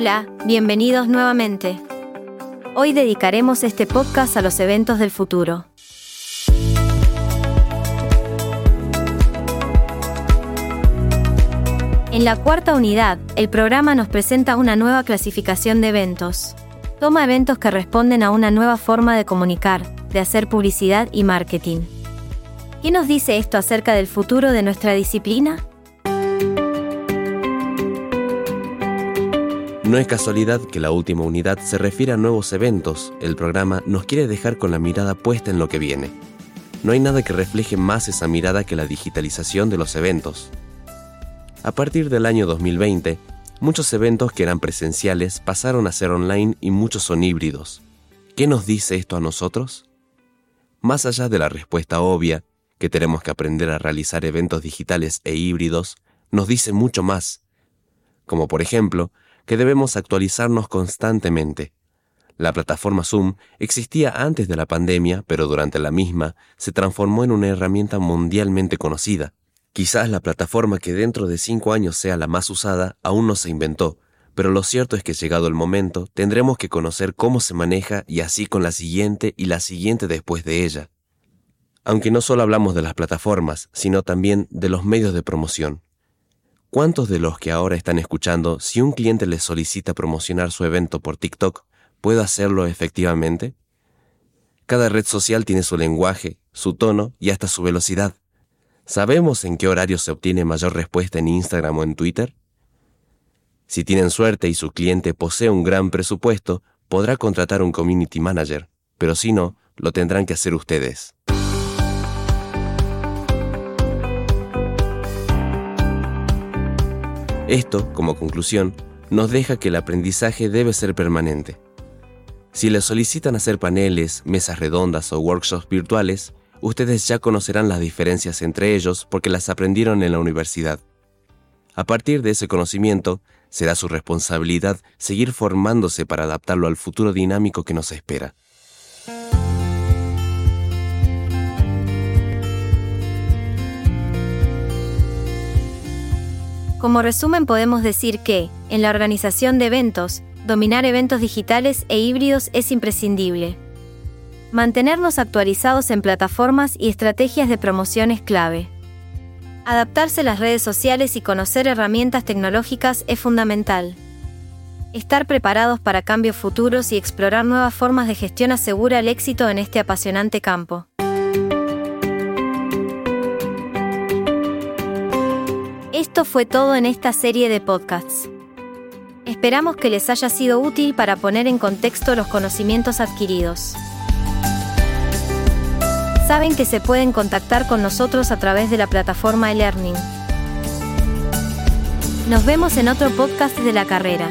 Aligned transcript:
Hola, 0.00 0.28
bienvenidos 0.44 1.08
nuevamente. 1.08 1.76
Hoy 2.76 2.92
dedicaremos 2.92 3.64
este 3.64 3.84
podcast 3.84 4.36
a 4.36 4.42
los 4.42 4.60
eventos 4.60 5.00
del 5.00 5.10
futuro. 5.10 5.64
En 12.12 12.24
la 12.24 12.36
cuarta 12.36 12.76
unidad, 12.76 13.18
el 13.34 13.48
programa 13.48 13.96
nos 13.96 14.06
presenta 14.06 14.54
una 14.54 14.76
nueva 14.76 15.02
clasificación 15.02 15.80
de 15.80 15.88
eventos. 15.88 16.54
Toma 17.00 17.24
eventos 17.24 17.58
que 17.58 17.72
responden 17.72 18.22
a 18.22 18.30
una 18.30 18.52
nueva 18.52 18.76
forma 18.76 19.16
de 19.16 19.24
comunicar, 19.24 19.82
de 20.10 20.20
hacer 20.20 20.48
publicidad 20.48 21.08
y 21.10 21.24
marketing. 21.24 21.80
¿Qué 22.82 22.92
nos 22.92 23.08
dice 23.08 23.36
esto 23.38 23.58
acerca 23.58 23.94
del 23.94 24.06
futuro 24.06 24.52
de 24.52 24.62
nuestra 24.62 24.92
disciplina? 24.92 25.56
No 29.88 29.96
es 29.96 30.06
casualidad 30.06 30.60
que 30.60 30.80
la 30.80 30.90
última 30.90 31.22
unidad 31.22 31.58
se 31.60 31.78
refiere 31.78 32.12
a 32.12 32.18
nuevos 32.18 32.52
eventos. 32.52 33.10
El 33.22 33.36
programa 33.36 33.82
nos 33.86 34.04
quiere 34.04 34.26
dejar 34.26 34.58
con 34.58 34.70
la 34.70 34.78
mirada 34.78 35.14
puesta 35.14 35.50
en 35.50 35.58
lo 35.58 35.70
que 35.70 35.78
viene. 35.78 36.10
No 36.82 36.92
hay 36.92 37.00
nada 37.00 37.22
que 37.22 37.32
refleje 37.32 37.78
más 37.78 38.06
esa 38.06 38.28
mirada 38.28 38.64
que 38.64 38.76
la 38.76 38.84
digitalización 38.84 39.70
de 39.70 39.78
los 39.78 39.96
eventos. 39.96 40.50
A 41.62 41.72
partir 41.72 42.10
del 42.10 42.26
año 42.26 42.44
2020, 42.44 43.18
muchos 43.60 43.90
eventos 43.94 44.30
que 44.30 44.42
eran 44.42 44.60
presenciales 44.60 45.40
pasaron 45.40 45.86
a 45.86 45.92
ser 45.92 46.10
online 46.10 46.54
y 46.60 46.70
muchos 46.70 47.04
son 47.04 47.24
híbridos. 47.24 47.80
¿Qué 48.36 48.46
nos 48.46 48.66
dice 48.66 48.96
esto 48.96 49.16
a 49.16 49.20
nosotros? 49.20 49.88
Más 50.82 51.06
allá 51.06 51.30
de 51.30 51.38
la 51.38 51.48
respuesta 51.48 52.02
obvia, 52.02 52.44
que 52.76 52.90
tenemos 52.90 53.22
que 53.22 53.30
aprender 53.30 53.70
a 53.70 53.78
realizar 53.78 54.26
eventos 54.26 54.60
digitales 54.60 55.22
e 55.24 55.34
híbridos, 55.34 55.96
nos 56.30 56.46
dice 56.46 56.74
mucho 56.74 57.02
más, 57.02 57.40
como 58.28 58.46
por 58.46 58.62
ejemplo, 58.62 59.10
que 59.44 59.56
debemos 59.56 59.96
actualizarnos 59.96 60.68
constantemente. 60.68 61.72
La 62.36 62.52
plataforma 62.52 63.02
Zoom 63.02 63.34
existía 63.58 64.10
antes 64.10 64.46
de 64.46 64.54
la 64.54 64.66
pandemia, 64.66 65.24
pero 65.26 65.48
durante 65.48 65.80
la 65.80 65.90
misma 65.90 66.36
se 66.56 66.70
transformó 66.70 67.24
en 67.24 67.32
una 67.32 67.48
herramienta 67.48 67.98
mundialmente 67.98 68.76
conocida. 68.76 69.34
Quizás 69.72 70.08
la 70.08 70.20
plataforma 70.20 70.78
que 70.78 70.92
dentro 70.92 71.26
de 71.26 71.36
cinco 71.36 71.72
años 71.72 71.96
sea 71.96 72.16
la 72.16 72.28
más 72.28 72.48
usada 72.48 72.96
aún 73.02 73.26
no 73.26 73.34
se 73.34 73.50
inventó, 73.50 73.98
pero 74.36 74.52
lo 74.52 74.62
cierto 74.62 74.94
es 74.94 75.02
que 75.02 75.14
llegado 75.14 75.48
el 75.48 75.54
momento 75.54 76.06
tendremos 76.14 76.58
que 76.58 76.68
conocer 76.68 77.16
cómo 77.16 77.40
se 77.40 77.54
maneja 77.54 78.04
y 78.06 78.20
así 78.20 78.46
con 78.46 78.62
la 78.62 78.70
siguiente 78.70 79.34
y 79.36 79.46
la 79.46 79.58
siguiente 79.58 80.06
después 80.06 80.44
de 80.44 80.64
ella. 80.64 80.90
Aunque 81.82 82.12
no 82.12 82.20
solo 82.20 82.42
hablamos 82.42 82.76
de 82.76 82.82
las 82.82 82.94
plataformas, 82.94 83.68
sino 83.72 84.04
también 84.04 84.46
de 84.50 84.68
los 84.68 84.84
medios 84.84 85.12
de 85.12 85.24
promoción. 85.24 85.82
¿Cuántos 86.70 87.08
de 87.08 87.18
los 87.18 87.38
que 87.38 87.50
ahora 87.50 87.76
están 87.76 87.98
escuchando, 87.98 88.60
si 88.60 88.82
un 88.82 88.92
cliente 88.92 89.26
les 89.26 89.42
solicita 89.42 89.94
promocionar 89.94 90.50
su 90.50 90.66
evento 90.66 91.00
por 91.00 91.16
TikTok, 91.16 91.64
puede 92.02 92.20
hacerlo 92.20 92.66
efectivamente? 92.66 93.54
Cada 94.66 94.90
red 94.90 95.06
social 95.06 95.46
tiene 95.46 95.62
su 95.62 95.78
lenguaje, 95.78 96.38
su 96.52 96.74
tono 96.74 97.14
y 97.18 97.30
hasta 97.30 97.48
su 97.48 97.62
velocidad. 97.62 98.16
¿Sabemos 98.84 99.46
en 99.46 99.56
qué 99.56 99.66
horario 99.66 99.96
se 99.96 100.10
obtiene 100.10 100.44
mayor 100.44 100.74
respuesta 100.74 101.18
en 101.18 101.28
Instagram 101.28 101.78
o 101.78 101.82
en 101.84 101.94
Twitter? 101.94 102.36
Si 103.66 103.82
tienen 103.82 104.10
suerte 104.10 104.46
y 104.46 104.52
su 104.54 104.70
cliente 104.70 105.14
posee 105.14 105.48
un 105.48 105.64
gran 105.64 105.90
presupuesto, 105.90 106.62
podrá 106.90 107.16
contratar 107.16 107.62
un 107.62 107.72
community 107.72 108.20
manager, 108.20 108.68
pero 108.98 109.14
si 109.14 109.32
no, 109.32 109.56
lo 109.76 109.92
tendrán 109.92 110.26
que 110.26 110.34
hacer 110.34 110.52
ustedes. 110.54 111.14
Esto, 117.48 117.90
como 117.94 118.14
conclusión, 118.14 118.74
nos 119.08 119.30
deja 119.30 119.56
que 119.56 119.68
el 119.68 119.76
aprendizaje 119.76 120.50
debe 120.50 120.74
ser 120.74 120.94
permanente. 120.94 121.58
Si 122.52 122.68
les 122.68 122.84
solicitan 122.84 123.36
hacer 123.36 123.58
paneles, 123.58 124.22
mesas 124.26 124.58
redondas 124.58 125.14
o 125.14 125.20
workshops 125.20 125.66
virtuales, 125.66 126.34
ustedes 126.60 127.08
ya 127.08 127.18
conocerán 127.18 127.70
las 127.70 127.80
diferencias 127.80 128.42
entre 128.42 128.74
ellos 128.74 129.06
porque 129.10 129.30
las 129.30 129.48
aprendieron 129.48 130.02
en 130.02 130.12
la 130.12 130.18
universidad. 130.18 130.78
A 131.74 131.84
partir 131.84 132.20
de 132.20 132.32
ese 132.32 132.48
conocimiento, 132.48 133.22
será 133.48 133.74
su 133.74 133.88
responsabilidad 133.88 134.78
seguir 134.98 135.32
formándose 135.32 136.04
para 136.04 136.24
adaptarlo 136.24 136.66
al 136.66 136.76
futuro 136.76 137.14
dinámico 137.14 137.64
que 137.64 137.72
nos 137.72 137.92
espera. 137.92 138.34
Como 146.88 147.02
resumen 147.02 147.44
podemos 147.44 147.82
decir 147.82 148.20
que, 148.20 148.48
en 148.70 148.80
la 148.80 148.88
organización 148.88 149.58
de 149.58 149.66
eventos, 149.66 150.22
dominar 150.46 150.86
eventos 150.86 151.20
digitales 151.20 151.84
e 151.90 151.98
híbridos 151.98 152.48
es 152.54 152.72
imprescindible. 152.72 153.58
Mantenernos 154.52 155.18
actualizados 155.18 155.90
en 155.90 156.00
plataformas 156.00 156.76
y 156.78 156.88
estrategias 156.88 157.50
de 157.50 157.58
promoción 157.58 158.10
es 158.10 158.22
clave. 158.22 158.70
Adaptarse 159.66 160.22
a 160.22 160.24
las 160.24 160.38
redes 160.38 160.62
sociales 160.62 161.14
y 161.16 161.20
conocer 161.20 161.68
herramientas 161.68 162.24
tecnológicas 162.24 163.04
es 163.06 163.20
fundamental. 163.20 163.94
Estar 164.94 165.26
preparados 165.26 165.80
para 165.80 166.00
cambios 166.00 166.36
futuros 166.36 166.90
y 166.92 166.96
explorar 166.96 167.44
nuevas 167.44 167.74
formas 167.74 168.08
de 168.08 168.14
gestión 168.14 168.50
asegura 168.50 168.98
el 168.98 169.08
éxito 169.08 169.50
en 169.50 169.58
este 169.58 169.78
apasionante 169.78 170.40
campo. 170.40 170.87
Esto 175.98 176.24
fue 176.24 176.46
todo 176.46 176.76
en 176.76 176.86
esta 176.86 177.12
serie 177.12 177.48
de 177.48 177.60
podcasts. 177.60 178.30
Esperamos 179.26 179.74
que 179.74 179.90
les 179.90 180.08
haya 180.08 180.28
sido 180.28 180.60
útil 180.60 180.94
para 180.94 181.16
poner 181.16 181.48
en 181.48 181.58
contexto 181.58 182.14
los 182.14 182.28
conocimientos 182.28 183.00
adquiridos. 183.00 183.74
Saben 186.28 186.54
que 186.54 186.66
se 186.66 186.80
pueden 186.80 187.10
contactar 187.10 187.66
con 187.66 187.82
nosotros 187.82 188.30
a 188.30 188.38
través 188.38 188.70
de 188.70 188.76
la 188.76 188.86
plataforma 188.86 189.50
eLearning. 189.50 189.96
Nos 192.28 192.46
vemos 192.46 192.76
en 192.76 192.86
otro 192.86 193.10
podcast 193.10 193.58
de 193.58 193.72
la 193.72 193.84
carrera. 193.84 194.30